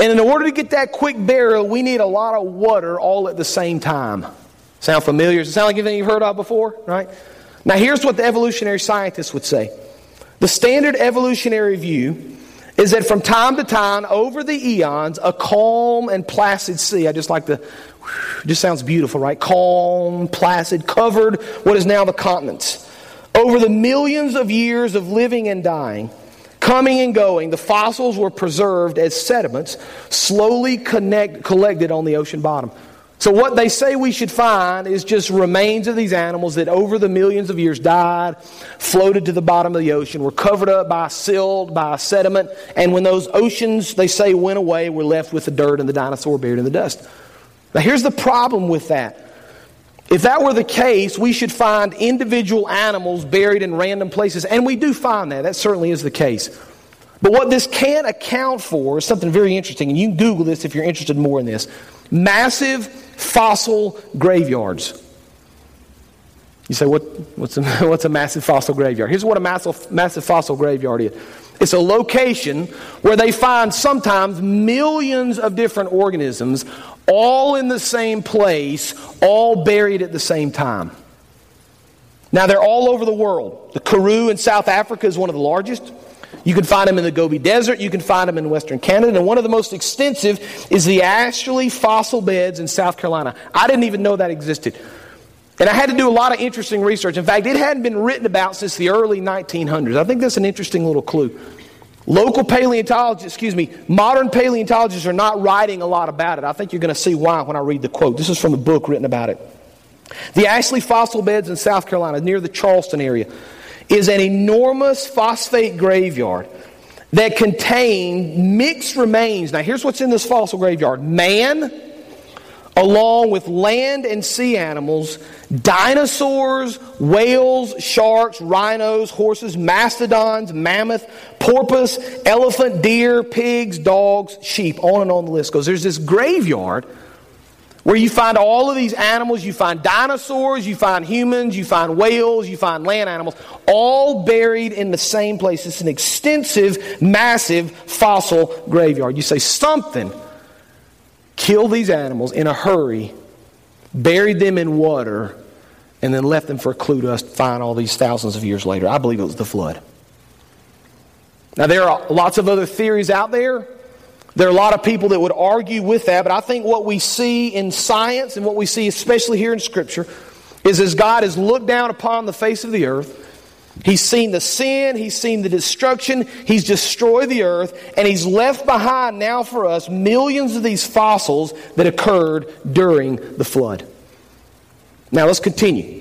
And 0.00 0.10
in 0.10 0.18
order 0.18 0.46
to 0.46 0.50
get 0.50 0.70
that 0.70 0.90
quick 0.90 1.14
burial, 1.16 1.68
we 1.68 1.82
need 1.82 2.00
a 2.00 2.04
lot 2.04 2.34
of 2.34 2.48
water 2.48 2.98
all 2.98 3.28
at 3.28 3.36
the 3.36 3.44
same 3.44 3.78
time. 3.78 4.26
Sound 4.80 5.04
familiar? 5.04 5.38
Does 5.38 5.50
it 5.50 5.52
sound 5.52 5.66
like 5.66 5.76
anything 5.76 5.98
you've 5.98 6.08
heard 6.08 6.24
of 6.24 6.34
before? 6.34 6.80
Right? 6.84 7.08
Now, 7.64 7.76
here's 7.76 8.04
what 8.04 8.16
the 8.16 8.24
evolutionary 8.24 8.80
scientists 8.80 9.32
would 9.32 9.44
say 9.44 9.70
the 10.40 10.48
standard 10.48 10.96
evolutionary 10.96 11.76
view 11.76 12.38
is 12.76 12.90
that 12.90 13.06
from 13.06 13.22
time 13.22 13.54
to 13.54 13.62
time, 13.62 14.04
over 14.10 14.42
the 14.42 14.68
eons, 14.68 15.20
a 15.22 15.32
calm 15.32 16.08
and 16.08 16.26
placid 16.26 16.80
sea, 16.80 17.06
I 17.06 17.12
just 17.12 17.30
like 17.30 17.46
the, 17.46 17.64
just 18.46 18.60
sounds 18.60 18.82
beautiful, 18.82 19.20
right? 19.20 19.38
Calm, 19.38 20.26
placid, 20.26 20.88
covered 20.88 21.40
what 21.62 21.76
is 21.76 21.86
now 21.86 22.04
the 22.04 22.12
continents. 22.12 22.88
Over 23.34 23.58
the 23.58 23.68
millions 23.68 24.34
of 24.34 24.50
years 24.50 24.94
of 24.94 25.08
living 25.08 25.48
and 25.48 25.62
dying, 25.62 26.10
coming 26.58 27.00
and 27.00 27.14
going, 27.14 27.50
the 27.50 27.56
fossils 27.56 28.18
were 28.18 28.30
preserved 28.30 28.98
as 28.98 29.20
sediments, 29.20 29.76
slowly 30.08 30.76
connect, 30.78 31.42
collected 31.44 31.90
on 31.90 32.04
the 32.04 32.16
ocean 32.16 32.40
bottom. 32.40 32.70
So, 33.20 33.30
what 33.30 33.54
they 33.54 33.68
say 33.68 33.96
we 33.96 34.12
should 34.12 34.30
find 34.30 34.86
is 34.86 35.04
just 35.04 35.28
remains 35.28 35.86
of 35.88 35.94
these 35.94 36.14
animals 36.14 36.54
that 36.54 36.68
over 36.68 36.98
the 36.98 37.08
millions 37.08 37.50
of 37.50 37.58
years 37.58 37.78
died, 37.78 38.42
floated 38.78 39.26
to 39.26 39.32
the 39.32 39.42
bottom 39.42 39.76
of 39.76 39.80
the 39.82 39.92
ocean, 39.92 40.22
were 40.22 40.32
covered 40.32 40.70
up 40.70 40.88
by 40.88 41.08
silt, 41.08 41.74
by 41.74 41.96
sediment, 41.96 42.48
and 42.76 42.94
when 42.94 43.02
those 43.02 43.28
oceans, 43.34 43.92
they 43.92 44.06
say, 44.06 44.32
went 44.32 44.56
away, 44.56 44.88
we're 44.88 45.04
left 45.04 45.34
with 45.34 45.44
the 45.44 45.50
dirt 45.50 45.80
and 45.80 45.88
the 45.88 45.92
dinosaur 45.92 46.38
buried 46.38 46.58
in 46.58 46.64
the 46.64 46.70
dust. 46.70 47.06
Now, 47.74 47.82
here's 47.82 48.02
the 48.02 48.10
problem 48.10 48.68
with 48.68 48.88
that. 48.88 49.29
If 50.10 50.22
that 50.22 50.42
were 50.42 50.52
the 50.52 50.64
case, 50.64 51.16
we 51.16 51.32
should 51.32 51.52
find 51.52 51.94
individual 51.94 52.68
animals 52.68 53.24
buried 53.24 53.62
in 53.62 53.76
random 53.76 54.10
places, 54.10 54.44
and 54.44 54.66
we 54.66 54.74
do 54.74 54.92
find 54.92 55.30
that. 55.30 55.42
That 55.42 55.54
certainly 55.54 55.92
is 55.92 56.02
the 56.02 56.10
case. 56.10 56.48
But 57.22 57.32
what 57.32 57.48
this 57.48 57.68
can't 57.68 58.08
account 58.08 58.60
for 58.60 58.98
is 58.98 59.04
something 59.04 59.30
very 59.30 59.56
interesting, 59.56 59.88
and 59.88 59.96
you 59.96 60.08
can 60.08 60.16
Google 60.16 60.44
this 60.44 60.64
if 60.64 60.74
you're 60.74 60.84
interested 60.84 61.16
more 61.16 61.38
in 61.38 61.46
this 61.46 61.68
massive 62.10 62.88
fossil 62.88 64.00
graveyards. 64.18 65.00
You 66.68 66.74
say, 66.74 66.86
what, 66.86 67.02
what's, 67.38 67.56
a, 67.56 67.62
what's 67.86 68.04
a 68.04 68.08
massive 68.08 68.42
fossil 68.42 68.74
graveyard? 68.74 69.10
Here's 69.10 69.24
what 69.24 69.36
a 69.36 69.40
massive, 69.40 69.92
massive 69.92 70.24
fossil 70.24 70.56
graveyard 70.56 71.02
is 71.02 71.16
it's 71.60 71.74
a 71.74 71.78
location 71.78 72.66
where 73.02 73.16
they 73.16 73.30
find 73.30 73.72
sometimes 73.72 74.40
millions 74.40 75.38
of 75.38 75.54
different 75.54 75.92
organisms 75.92 76.64
all 77.10 77.56
in 77.56 77.68
the 77.68 77.80
same 77.80 78.22
place, 78.22 78.94
all 79.20 79.64
buried 79.64 80.00
at 80.02 80.12
the 80.12 80.20
same 80.20 80.52
time. 80.52 80.92
Now, 82.32 82.46
they're 82.46 82.62
all 82.62 82.88
over 82.88 83.04
the 83.04 83.12
world. 83.12 83.72
The 83.74 83.80
Karoo 83.80 84.28
in 84.28 84.36
South 84.36 84.68
Africa 84.68 85.06
is 85.06 85.18
one 85.18 85.28
of 85.28 85.34
the 85.34 85.40
largest. 85.40 85.92
You 86.44 86.54
can 86.54 86.62
find 86.62 86.88
them 86.88 86.96
in 86.96 87.04
the 87.04 87.10
Gobi 87.10 87.38
Desert. 87.38 87.80
You 87.80 87.90
can 87.90 88.00
find 88.00 88.28
them 88.28 88.38
in 88.38 88.48
Western 88.48 88.78
Canada. 88.78 89.18
And 89.18 89.26
one 89.26 89.36
of 89.36 89.42
the 89.42 89.50
most 89.50 89.72
extensive 89.72 90.38
is 90.70 90.84
the 90.84 91.02
Ashley 91.02 91.68
fossil 91.68 92.20
beds 92.20 92.60
in 92.60 92.68
South 92.68 92.96
Carolina. 92.96 93.34
I 93.52 93.66
didn't 93.66 93.84
even 93.84 94.02
know 94.02 94.14
that 94.14 94.30
existed. 94.30 94.78
And 95.58 95.68
I 95.68 95.74
had 95.74 95.90
to 95.90 95.96
do 95.96 96.08
a 96.08 96.10
lot 96.10 96.32
of 96.32 96.40
interesting 96.40 96.80
research. 96.80 97.16
In 97.16 97.24
fact, 97.24 97.46
it 97.46 97.56
hadn't 97.56 97.82
been 97.82 97.98
written 97.98 98.24
about 98.24 98.56
since 98.56 98.76
the 98.76 98.90
early 98.90 99.20
1900s. 99.20 99.96
I 99.96 100.04
think 100.04 100.20
that's 100.20 100.36
an 100.36 100.44
interesting 100.44 100.86
little 100.86 101.02
clue. 101.02 101.38
Local 102.06 102.44
paleontologists, 102.44 103.26
excuse 103.26 103.54
me, 103.54 103.70
modern 103.86 104.30
paleontologists 104.30 105.06
are 105.06 105.12
not 105.12 105.40
writing 105.40 105.82
a 105.82 105.86
lot 105.86 106.08
about 106.08 106.38
it. 106.38 106.44
I 106.44 106.52
think 106.52 106.72
you're 106.72 106.80
going 106.80 106.94
to 106.94 107.00
see 107.00 107.14
why 107.14 107.42
when 107.42 107.56
I 107.56 107.60
read 107.60 107.82
the 107.82 107.88
quote. 107.88 108.16
This 108.16 108.28
is 108.28 108.40
from 108.40 108.54
a 108.54 108.56
book 108.56 108.88
written 108.88 109.04
about 109.04 109.28
it. 109.28 109.38
The 110.34 110.46
Ashley 110.46 110.80
fossil 110.80 111.22
beds 111.22 111.48
in 111.48 111.56
South 111.56 111.86
Carolina, 111.86 112.20
near 112.20 112.40
the 112.40 112.48
Charleston 112.48 113.00
area, 113.00 113.30
is 113.88 114.08
an 114.08 114.20
enormous 114.20 115.06
phosphate 115.06 115.76
graveyard 115.76 116.48
that 117.12 117.36
contained 117.36 118.56
mixed 118.56 118.96
remains. 118.96 119.52
Now, 119.52 119.62
here's 119.62 119.84
what's 119.84 120.00
in 120.00 120.10
this 120.10 120.24
fossil 120.24 120.58
graveyard 120.58 121.02
man, 121.02 121.89
along 122.80 123.30
with 123.30 123.46
land 123.46 124.06
and 124.06 124.24
sea 124.24 124.56
animals, 124.56 125.18
dinosaurs, 125.54 126.78
whales, 126.98 127.74
sharks, 127.78 128.40
rhinos, 128.40 129.10
horses, 129.10 129.54
mastodons, 129.54 130.52
mammoth, 130.52 131.06
porpoise, 131.38 131.98
elephant, 132.24 132.82
deer, 132.82 133.22
pigs, 133.22 133.78
dogs, 133.78 134.38
sheep, 134.42 134.82
on 134.82 135.02
and 135.02 135.12
on 135.12 135.26
the 135.26 135.30
list 135.30 135.52
goes. 135.52 135.66
There's 135.66 135.82
this 135.82 135.98
graveyard 135.98 136.86
where 137.82 137.96
you 137.96 138.08
find 138.08 138.38
all 138.38 138.70
of 138.70 138.76
these 138.76 138.94
animals. 138.94 139.44
You 139.44 139.52
find 139.52 139.82
dinosaurs, 139.82 140.66
you 140.66 140.74
find 140.74 141.04
humans, 141.04 141.54
you 141.54 141.66
find 141.66 141.98
whales, 141.98 142.48
you 142.48 142.56
find 142.56 142.84
land 142.84 143.10
animals, 143.10 143.34
all 143.66 144.24
buried 144.24 144.72
in 144.72 144.90
the 144.90 144.98
same 144.98 145.36
place. 145.36 145.66
It's 145.66 145.82
an 145.82 145.88
extensive, 145.88 147.02
massive 147.02 147.72
fossil 147.72 148.46
graveyard. 148.70 149.16
You 149.16 149.22
say 149.22 149.38
something 149.38 150.10
killed 151.40 151.70
these 151.70 151.88
animals 151.88 152.32
in 152.32 152.46
a 152.46 152.52
hurry, 152.52 153.14
buried 153.94 154.38
them 154.38 154.58
in 154.58 154.76
water, 154.76 155.34
and 156.02 156.12
then 156.12 156.22
left 156.22 156.46
them 156.46 156.58
for 156.58 156.72
a 156.72 156.74
clue 156.74 157.00
to 157.00 157.10
us 157.10 157.22
to 157.22 157.30
find 157.30 157.62
all 157.62 157.74
these 157.74 157.96
thousands 157.96 158.36
of 158.36 158.44
years 158.44 158.66
later. 158.66 158.86
I 158.86 158.98
believe 158.98 159.20
it 159.20 159.24
was 159.24 159.36
the 159.36 159.46
flood. 159.46 159.82
Now, 161.56 161.66
there 161.66 161.88
are 161.88 162.06
lots 162.10 162.36
of 162.36 162.46
other 162.46 162.66
theories 162.66 163.08
out 163.08 163.30
there. 163.30 163.66
There 164.36 164.48
are 164.48 164.50
a 164.50 164.54
lot 164.54 164.74
of 164.74 164.82
people 164.82 165.08
that 165.08 165.20
would 165.20 165.32
argue 165.32 165.82
with 165.82 166.06
that, 166.06 166.22
but 166.22 166.30
I 166.30 166.40
think 166.40 166.66
what 166.66 166.84
we 166.84 166.98
see 166.98 167.48
in 167.48 167.72
science 167.72 168.36
and 168.36 168.44
what 168.44 168.54
we 168.54 168.66
see 168.66 168.86
especially 168.86 169.38
here 169.38 169.54
in 169.54 169.60
Scripture 169.60 170.06
is 170.62 170.78
as 170.78 170.94
God 170.94 171.22
has 171.22 171.38
looked 171.38 171.66
down 171.66 171.88
upon 171.88 172.26
the 172.26 172.34
face 172.34 172.64
of 172.64 172.70
the 172.70 172.84
earth, 172.84 173.16
He's 173.84 174.00
seen 174.00 174.30
the 174.30 174.40
sin, 174.40 174.96
He's 174.96 175.18
seen 175.18 175.42
the 175.42 175.48
destruction, 175.48 176.26
He's 176.44 176.64
destroyed 176.64 177.28
the 177.28 177.44
earth, 177.44 177.94
and 177.96 178.06
He's 178.06 178.26
left 178.26 178.66
behind 178.66 179.18
now 179.18 179.42
for 179.42 179.66
us 179.66 179.88
millions 179.88 180.56
of 180.56 180.62
these 180.62 180.86
fossils 180.86 181.54
that 181.76 181.86
occurred 181.86 182.52
during 182.70 183.16
the 183.36 183.44
flood. 183.44 183.86
Now 185.12 185.26
let's 185.26 185.40
continue. 185.40 186.00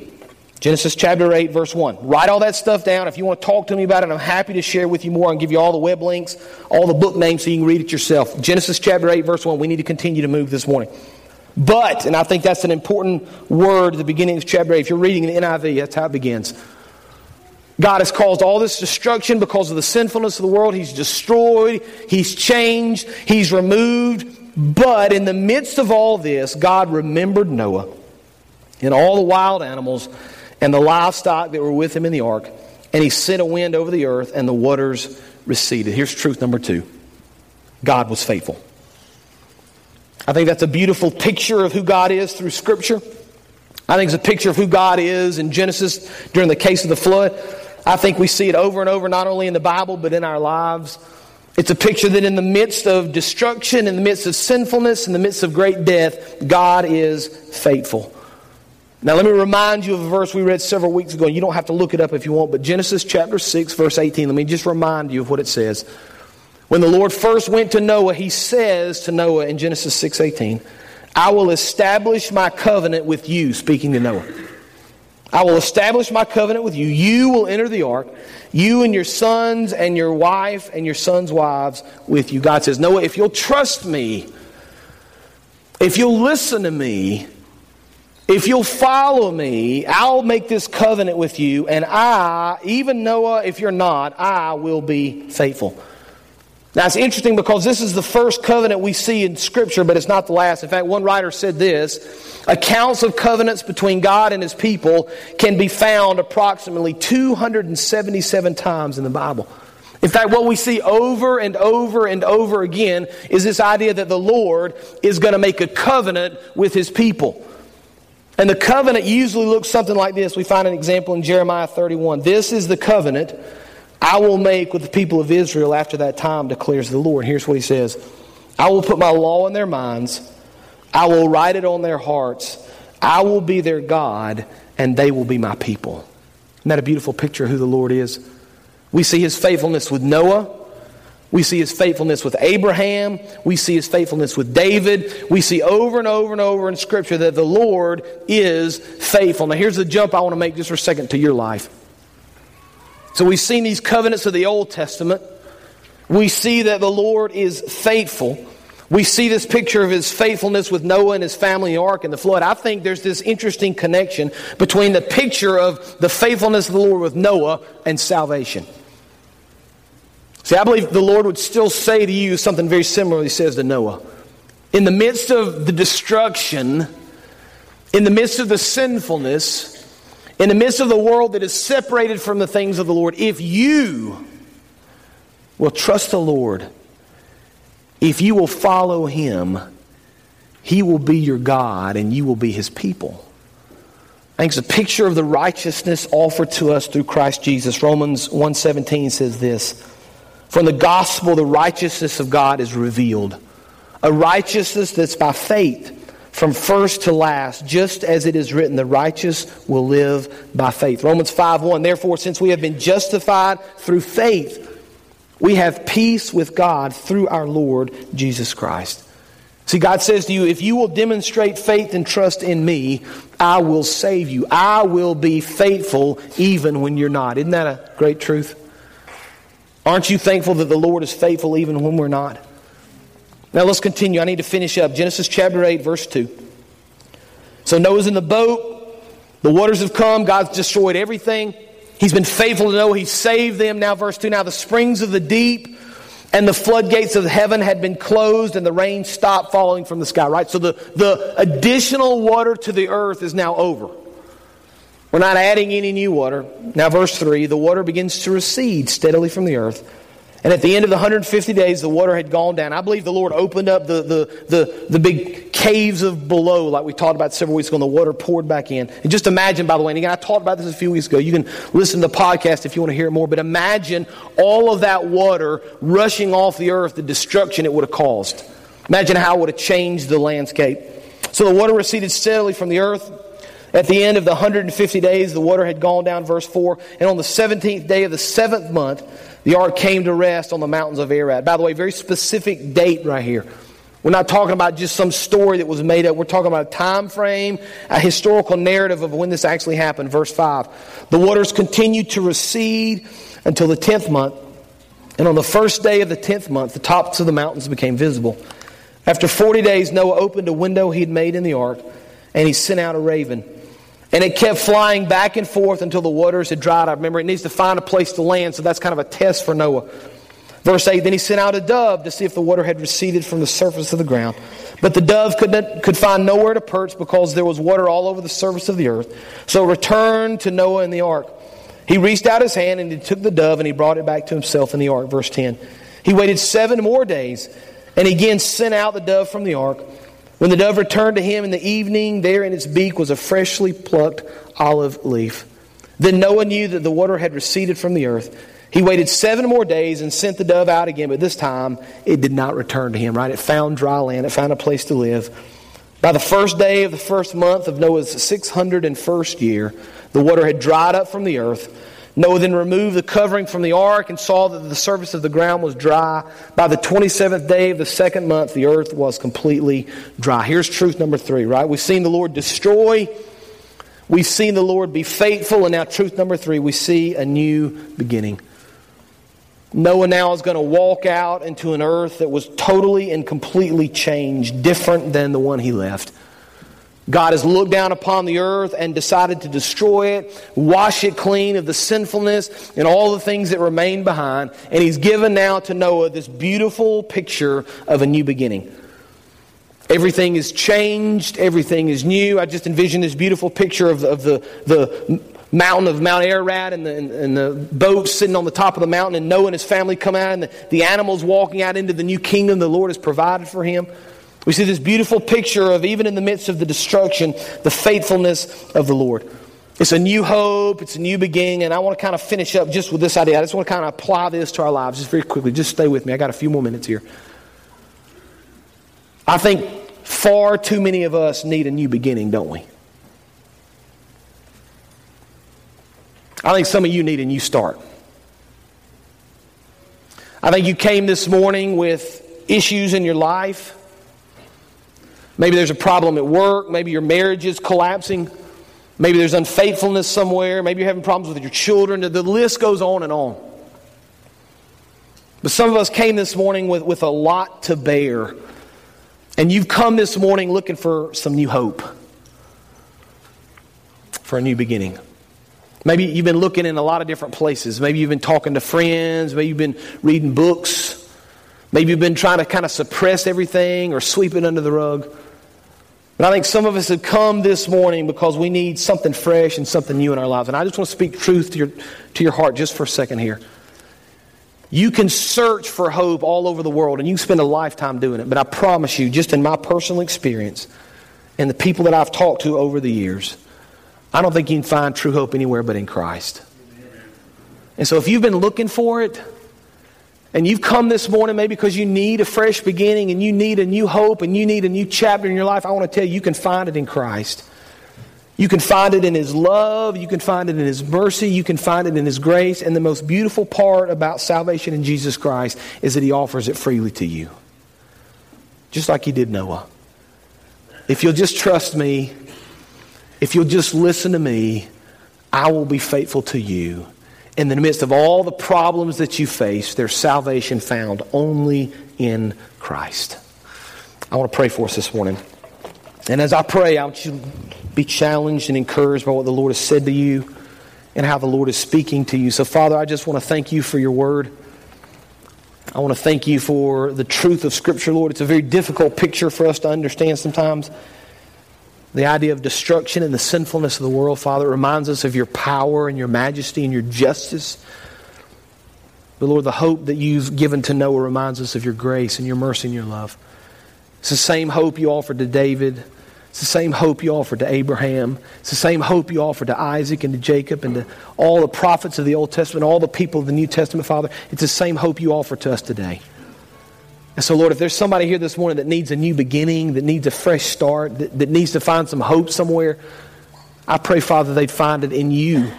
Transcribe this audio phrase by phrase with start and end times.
[0.59, 2.05] Genesis chapter 8, verse 1.
[2.05, 3.07] Write all that stuff down.
[3.07, 5.11] If you want to talk to me about it, I'm happy to share with you
[5.11, 6.35] more and give you all the web links,
[6.69, 8.41] all the book names so you can read it yourself.
[8.41, 9.57] Genesis chapter 8, verse 1.
[9.57, 10.93] We need to continue to move this morning.
[11.55, 14.81] But, and I think that's an important word at the beginning of chapter 8.
[14.81, 16.53] If you're reading the NIV, that's how it begins.
[17.79, 20.73] God has caused all this destruction because of the sinfulness of the world.
[20.73, 24.37] He's destroyed, He's changed, He's removed.
[24.57, 27.87] But in the midst of all this, God remembered Noah
[28.81, 30.09] and all the wild animals
[30.59, 32.49] and the livestock that were with him in the ark,
[32.91, 35.93] and he sent a wind over the earth, and the waters receded.
[35.93, 36.85] Here's truth number two
[37.83, 38.61] God was faithful.
[40.27, 43.01] I think that's a beautiful picture of who God is through Scripture.
[43.87, 46.89] I think it's a picture of who God is in Genesis during the case of
[46.89, 47.31] the flood.
[47.89, 50.23] I think we see it over and over, not only in the Bible, but in
[50.23, 50.99] our lives.
[51.57, 55.13] It's a picture that in the midst of destruction, in the midst of sinfulness, in
[55.13, 58.13] the midst of great death, God is faithful.
[59.01, 61.25] Now, let me remind you of a verse we read several weeks ago.
[61.25, 63.73] and You don't have to look it up if you want, but Genesis chapter 6,
[63.73, 64.27] verse 18.
[64.27, 65.81] Let me just remind you of what it says.
[66.67, 70.61] When the Lord first went to Noah, he says to Noah in Genesis 6 18,
[71.15, 74.48] I will establish my covenant with you, speaking to Noah.
[75.31, 76.87] I will establish my covenant with you.
[76.87, 78.07] You will enter the ark,
[78.51, 82.39] you and your sons and your wife and your sons' wives with you.
[82.39, 84.27] God says, Noah, if you'll trust me,
[85.79, 87.27] if you'll listen to me,
[88.27, 93.59] if you'll follow me, I'll make this covenant with you, and I, even Noah, if
[93.59, 95.81] you're not, I will be faithful.
[96.79, 100.07] Now, it's interesting because this is the first covenant we see in Scripture, but it's
[100.07, 100.63] not the last.
[100.63, 105.57] In fact, one writer said this accounts of covenants between God and his people can
[105.57, 109.49] be found approximately 277 times in the Bible.
[110.01, 114.07] In fact, what we see over and over and over again is this idea that
[114.07, 117.45] the Lord is going to make a covenant with his people.
[118.37, 120.37] And the covenant usually looks something like this.
[120.37, 122.21] We find an example in Jeremiah 31.
[122.21, 123.33] This is the covenant
[124.01, 127.25] I will make with the people of Israel after that time, declares the Lord.
[127.25, 127.97] Here's what he says
[128.57, 130.21] I will put my law in their minds,
[130.93, 132.57] I will write it on their hearts,
[133.01, 134.45] I will be their God,
[134.77, 136.07] and they will be my people.
[136.59, 138.27] Isn't that a beautiful picture of who the Lord is?
[138.91, 140.55] We see his faithfulness with Noah.
[141.31, 143.19] We see his faithfulness with Abraham.
[143.45, 145.29] We see his faithfulness with David.
[145.29, 149.45] We see over and over and over in Scripture that the Lord is faithful.
[149.45, 151.69] Now, here's the jump I want to make just for a second to your life.
[153.13, 155.21] So, we've seen these covenants of the Old Testament.
[156.07, 158.45] We see that the Lord is faithful.
[158.89, 162.11] We see this picture of his faithfulness with Noah and his family, the ark, and
[162.11, 162.41] the flood.
[162.41, 167.01] I think there's this interesting connection between the picture of the faithfulness of the Lord
[167.01, 168.65] with Noah and salvation.
[170.43, 173.55] See, I believe the Lord would still say to you something very similar he says
[173.55, 174.01] to Noah.
[174.73, 176.87] In the midst of the destruction,
[177.93, 179.78] in the midst of the sinfulness,
[180.39, 183.15] in the midst of the world that is separated from the things of the Lord,
[183.17, 184.25] if you
[185.57, 186.69] will trust the Lord,
[187.99, 189.59] if you will follow Him,
[190.63, 193.25] He will be your God and you will be His people.
[194.37, 197.83] I think it's a picture of the righteousness offered to us through Christ Jesus.
[197.83, 199.85] Romans 1:17 says this.
[200.47, 203.35] From the gospel, the righteousness of God is revealed.
[204.01, 205.98] A righteousness that's by faith
[206.39, 211.03] from first to last, just as it is written, the righteous will live by faith.
[211.03, 211.81] Romans 5 1.
[211.81, 214.81] Therefore, since we have been justified through faith,
[215.41, 219.03] we have peace with God through our Lord Jesus Christ.
[219.65, 223.01] See, God says to you, if you will demonstrate faith and trust in me,
[223.37, 224.47] I will save you.
[224.49, 227.37] I will be faithful even when you're not.
[227.37, 228.55] Isn't that a great truth?
[229.85, 232.39] Aren't you thankful that the Lord is faithful even when we're not?
[233.53, 234.19] Now let's continue.
[234.19, 234.93] I need to finish up.
[234.93, 236.47] Genesis chapter 8, verse 2.
[237.65, 238.75] So Noah's in the boat.
[239.41, 240.25] The waters have come.
[240.25, 241.53] God's destroyed everything.
[241.99, 242.97] He's been faithful to Noah.
[242.97, 243.79] He saved them.
[243.79, 244.29] Now, verse 2.
[244.29, 245.77] Now the springs of the deep
[246.31, 250.05] and the floodgates of heaven had been closed and the rain stopped falling from the
[250.05, 250.49] sky, right?
[250.49, 253.89] So the, the additional water to the earth is now over.
[255.11, 256.45] We're not adding any new water.
[256.75, 259.83] Now, verse 3 the water begins to recede steadily from the earth,
[260.43, 262.71] And at the end of the 150 days, the water had gone down.
[262.71, 266.85] I believe the Lord opened up the, the, the, the, big caves of below, like
[266.85, 268.89] we talked about several weeks ago, and the water poured back in.
[268.89, 271.07] And just imagine, by the way, and again, I talked about this a few weeks
[271.07, 271.17] ago.
[271.17, 274.07] You can listen to the podcast if you want to hear it more, but imagine
[274.37, 278.45] all of that water rushing off the earth, the destruction it would have caused.
[278.87, 280.79] Imagine how it would have changed the landscape.
[281.33, 283.11] So the water receded steadily from the earth.
[283.73, 286.79] At the end of the 150 days, the water had gone down, verse 4.
[286.99, 289.03] And on the 17th day of the seventh month,
[289.49, 291.43] the ark came to rest on the mountains of Ararat.
[291.43, 293.47] By the way, very specific date right here.
[294.03, 296.15] We're not talking about just some story that was made up.
[296.15, 297.57] We're talking about a time frame,
[297.89, 300.11] a historical narrative of when this actually happened.
[300.11, 301.07] Verse 5.
[301.09, 303.07] The waters continued to recede
[303.43, 304.35] until the 10th month.
[305.17, 307.97] And on the first day of the 10th month, the tops of the mountains became
[307.97, 308.37] visible.
[309.07, 311.79] After 40 days, Noah opened a window he had made in the ark,
[312.35, 313.43] and he sent out a raven.
[314.11, 316.97] And it kept flying back and forth until the waters had dried up.
[316.97, 319.45] Remember, it needs to find a place to land, so that's kind of a test
[319.45, 319.87] for Noah.
[320.63, 323.25] Verse 8 Then he sent out a dove to see if the water had receded
[323.25, 324.35] from the surface of the ground.
[324.81, 328.07] But the dove could, not, could find nowhere to perch because there was water all
[328.07, 329.13] over the surface of the earth.
[329.47, 331.27] So returned to Noah in the ark.
[331.87, 334.27] He reached out his hand and he took the dove and he brought it back
[334.27, 335.09] to himself in the ark.
[335.09, 335.57] Verse 10.
[336.03, 337.49] He waited seven more days
[337.95, 339.79] and again sent out the dove from the ark.
[340.39, 343.15] When the dove returned to him in the evening, there in its beak was a
[343.15, 344.23] freshly plucked
[344.57, 345.45] olive leaf.
[345.99, 348.35] Then Noah knew that the water had receded from the earth.
[348.71, 352.21] He waited seven more days and sent the dove out again, but this time it
[352.21, 353.31] did not return to him, right?
[353.31, 355.35] It found dry land, it found a place to live.
[356.01, 359.73] By the first day of the first month of Noah's 601st year,
[360.13, 361.75] the water had dried up from the earth.
[362.19, 365.29] Noah then removed the covering from the ark and saw that the surface of the
[365.29, 366.29] ground was dry.
[366.53, 369.87] By the 27th day of the second month, the earth was completely
[370.19, 370.43] dry.
[370.43, 371.63] Here's truth number three, right?
[371.63, 373.07] We've seen the Lord destroy,
[374.09, 377.69] we've seen the Lord be faithful, and now truth number three, we see a new
[377.95, 378.41] beginning.
[379.71, 383.87] Noah now is going to walk out into an earth that was totally and completely
[383.87, 386.11] changed, different than the one he left.
[387.09, 391.55] God has looked down upon the earth and decided to destroy it, wash it clean
[391.55, 394.51] of the sinfulness and all the things that remain behind.
[394.71, 398.75] And He's given now to Noah this beautiful picture of a new beginning.
[399.89, 402.39] Everything is changed, everything is new.
[402.39, 405.19] I just envision this beautiful picture of, of the, the
[405.51, 408.87] mountain of Mount Ararat and the, and the boat sitting on the top of the
[408.87, 411.91] mountain, and Noah and his family come out, and the, the animals walking out into
[411.91, 413.87] the new kingdom the Lord has provided for him.
[414.49, 418.71] We see this beautiful picture of, even in the midst of the destruction, the faithfulness
[418.71, 419.29] of the Lord.
[419.79, 422.55] It's a new hope, it's a new beginning, and I want to kind of finish
[422.55, 423.37] up just with this idea.
[423.37, 425.51] I just want to kind of apply this to our lives just very quickly.
[425.51, 426.13] Just stay with me.
[426.13, 427.03] I got a few more minutes here.
[429.27, 429.69] I think
[430.03, 432.65] far too many of us need a new beginning, don't we?
[436.43, 437.79] I think some of you need a new start.
[440.41, 443.75] I think you came this morning with issues in your life.
[445.39, 446.69] Maybe there's a problem at work.
[446.69, 448.29] Maybe your marriage is collapsing.
[448.99, 450.61] Maybe there's unfaithfulness somewhere.
[450.61, 452.01] Maybe you're having problems with your children.
[452.01, 453.37] The list goes on and on.
[455.41, 458.35] But some of us came this morning with, with a lot to bear.
[459.37, 461.81] And you've come this morning looking for some new hope,
[464.21, 464.99] for a new beginning.
[465.85, 467.79] Maybe you've been looking in a lot of different places.
[467.79, 469.33] Maybe you've been talking to friends.
[469.33, 471.09] Maybe you've been reading books.
[471.71, 475.15] Maybe you've been trying to kind of suppress everything or sweep it under the rug.
[476.19, 479.57] But I think some of us have come this morning because we need something fresh
[479.57, 480.49] and something new in our lives.
[480.49, 481.67] And I just want to speak truth to your,
[482.15, 483.39] to your heart just for a second here.
[484.69, 488.19] You can search for hope all over the world and you spend a lifetime doing
[488.19, 488.27] it.
[488.27, 490.67] But I promise you, just in my personal experience
[491.37, 493.37] and the people that I've talked to over the years,
[494.13, 496.41] I don't think you can find true hope anywhere but in Christ.
[497.77, 499.21] And so if you've been looking for it,
[500.33, 503.59] and you've come this morning maybe because you need a fresh beginning and you need
[503.59, 505.95] a new hope and you need a new chapter in your life, I want to
[505.95, 507.43] tell you, you can find it in Christ.
[508.37, 509.97] You can find it in His love.
[509.97, 511.29] You can find it in His mercy.
[511.29, 512.61] You can find it in His grace.
[512.61, 516.55] And the most beautiful part about salvation in Jesus Christ is that He offers it
[516.55, 517.29] freely to you.
[518.71, 519.65] Just like He did Noah.
[520.87, 522.13] If you'll just trust me,
[523.19, 524.69] if you'll just listen to me,
[525.33, 526.87] I will be faithful to you.
[527.37, 532.35] In the midst of all the problems that you face, there's salvation found only in
[532.59, 533.17] Christ.
[534.11, 535.17] I want to pray for us this morning.
[536.09, 537.17] And as I pray, I want you to
[537.75, 540.35] be challenged and encouraged by what the Lord has said to you
[540.95, 542.31] and how the Lord is speaking to you.
[542.31, 544.31] So, Father, I just want to thank you for your word.
[545.73, 548.11] I want to thank you for the truth of Scripture, Lord.
[548.11, 550.71] It's a very difficult picture for us to understand sometimes.
[551.93, 555.25] The idea of destruction and the sinfulness of the world, Father, reminds us of your
[555.25, 557.63] power and your majesty and your justice.
[559.17, 562.27] But Lord, the hope that you've given to Noah reminds us of your grace and
[562.27, 563.17] your mercy and your love.
[563.99, 565.83] It's the same hope you offered to David.
[566.29, 568.19] It's the same hope you offered to Abraham.
[568.39, 570.85] It's the same hope you offered to Isaac and to Jacob and to
[571.17, 574.09] all the prophets of the Old Testament, all the people of the New Testament, Father.
[574.31, 576.01] It's the same hope you offer to us today.
[577.19, 579.83] And so, Lord, if there's somebody here this morning that needs a new beginning, that
[579.83, 582.77] needs a fresh start, that, that needs to find some hope somewhere,
[583.67, 585.51] I pray, Father, they'd find it in you,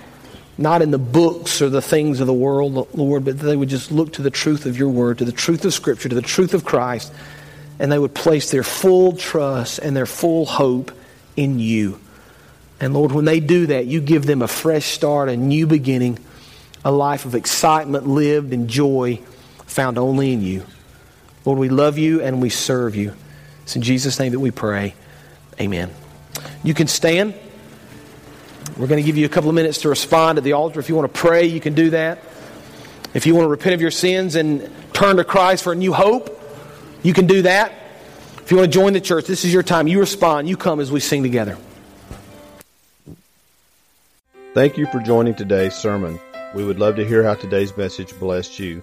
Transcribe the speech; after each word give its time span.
not 0.56 0.80
in 0.80 0.90
the 0.90 0.96
books 0.96 1.60
or 1.60 1.68
the 1.68 1.82
things 1.82 2.20
of 2.20 2.26
the 2.26 2.32
world, 2.32 2.88
Lord, 2.96 3.26
but 3.26 3.38
they 3.38 3.56
would 3.56 3.68
just 3.68 3.92
look 3.92 4.14
to 4.14 4.22
the 4.22 4.30
truth 4.30 4.64
of 4.64 4.78
your 4.78 4.88
word, 4.88 5.18
to 5.18 5.26
the 5.26 5.32
truth 5.32 5.62
of 5.66 5.74
Scripture, 5.74 6.08
to 6.08 6.14
the 6.14 6.22
truth 6.22 6.54
of 6.54 6.64
Christ, 6.64 7.12
and 7.78 7.92
they 7.92 7.98
would 7.98 8.14
place 8.14 8.50
their 8.50 8.62
full 8.62 9.12
trust 9.14 9.80
and 9.80 9.94
their 9.94 10.06
full 10.06 10.46
hope 10.46 10.92
in 11.36 11.58
you. 11.58 12.00
And 12.80 12.94
Lord, 12.94 13.12
when 13.12 13.26
they 13.26 13.38
do 13.38 13.66
that, 13.66 13.84
you 13.84 14.00
give 14.00 14.24
them 14.24 14.40
a 14.40 14.48
fresh 14.48 14.86
start, 14.86 15.28
a 15.28 15.36
new 15.36 15.66
beginning, 15.66 16.20
a 16.86 16.90
life 16.90 17.26
of 17.26 17.34
excitement 17.34 18.06
lived 18.06 18.54
and 18.54 18.66
joy 18.66 19.20
found 19.66 19.98
only 19.98 20.32
in 20.32 20.40
you. 20.40 20.64
Lord, 21.44 21.58
we 21.58 21.68
love 21.68 21.98
you 21.98 22.20
and 22.20 22.40
we 22.40 22.50
serve 22.50 22.96
you. 22.96 23.14
It's 23.62 23.76
in 23.76 23.82
Jesus' 23.82 24.18
name 24.18 24.32
that 24.32 24.40
we 24.40 24.50
pray. 24.50 24.94
Amen. 25.60 25.90
You 26.62 26.74
can 26.74 26.86
stand. 26.86 27.34
We're 28.76 28.86
going 28.86 29.02
to 29.02 29.06
give 29.06 29.16
you 29.16 29.26
a 29.26 29.28
couple 29.28 29.48
of 29.48 29.54
minutes 29.54 29.82
to 29.82 29.88
respond 29.88 30.38
at 30.38 30.44
the 30.44 30.52
altar. 30.52 30.80
If 30.80 30.88
you 30.88 30.94
want 30.94 31.12
to 31.12 31.20
pray, 31.20 31.46
you 31.46 31.60
can 31.60 31.74
do 31.74 31.90
that. 31.90 32.18
If 33.12 33.26
you 33.26 33.34
want 33.34 33.44
to 33.44 33.48
repent 33.50 33.74
of 33.74 33.80
your 33.80 33.90
sins 33.90 34.36
and 34.36 34.70
turn 34.92 35.16
to 35.16 35.24
Christ 35.24 35.64
for 35.64 35.72
a 35.72 35.76
new 35.76 35.92
hope, 35.92 36.38
you 37.02 37.12
can 37.12 37.26
do 37.26 37.42
that. 37.42 37.72
If 38.38 38.50
you 38.50 38.58
want 38.58 38.72
to 38.72 38.78
join 38.78 38.92
the 38.92 39.00
church, 39.00 39.26
this 39.26 39.44
is 39.44 39.52
your 39.52 39.62
time. 39.62 39.86
You 39.86 40.00
respond, 40.00 40.48
you 40.48 40.56
come 40.56 40.80
as 40.80 40.90
we 40.90 41.00
sing 41.00 41.22
together. 41.22 41.56
Thank 44.54 44.76
you 44.76 44.86
for 44.86 44.98
joining 45.00 45.34
today's 45.34 45.74
sermon. 45.74 46.18
We 46.54 46.64
would 46.64 46.78
love 46.78 46.96
to 46.96 47.06
hear 47.06 47.22
how 47.22 47.34
today's 47.34 47.76
message 47.76 48.18
blessed 48.18 48.58
you. 48.58 48.82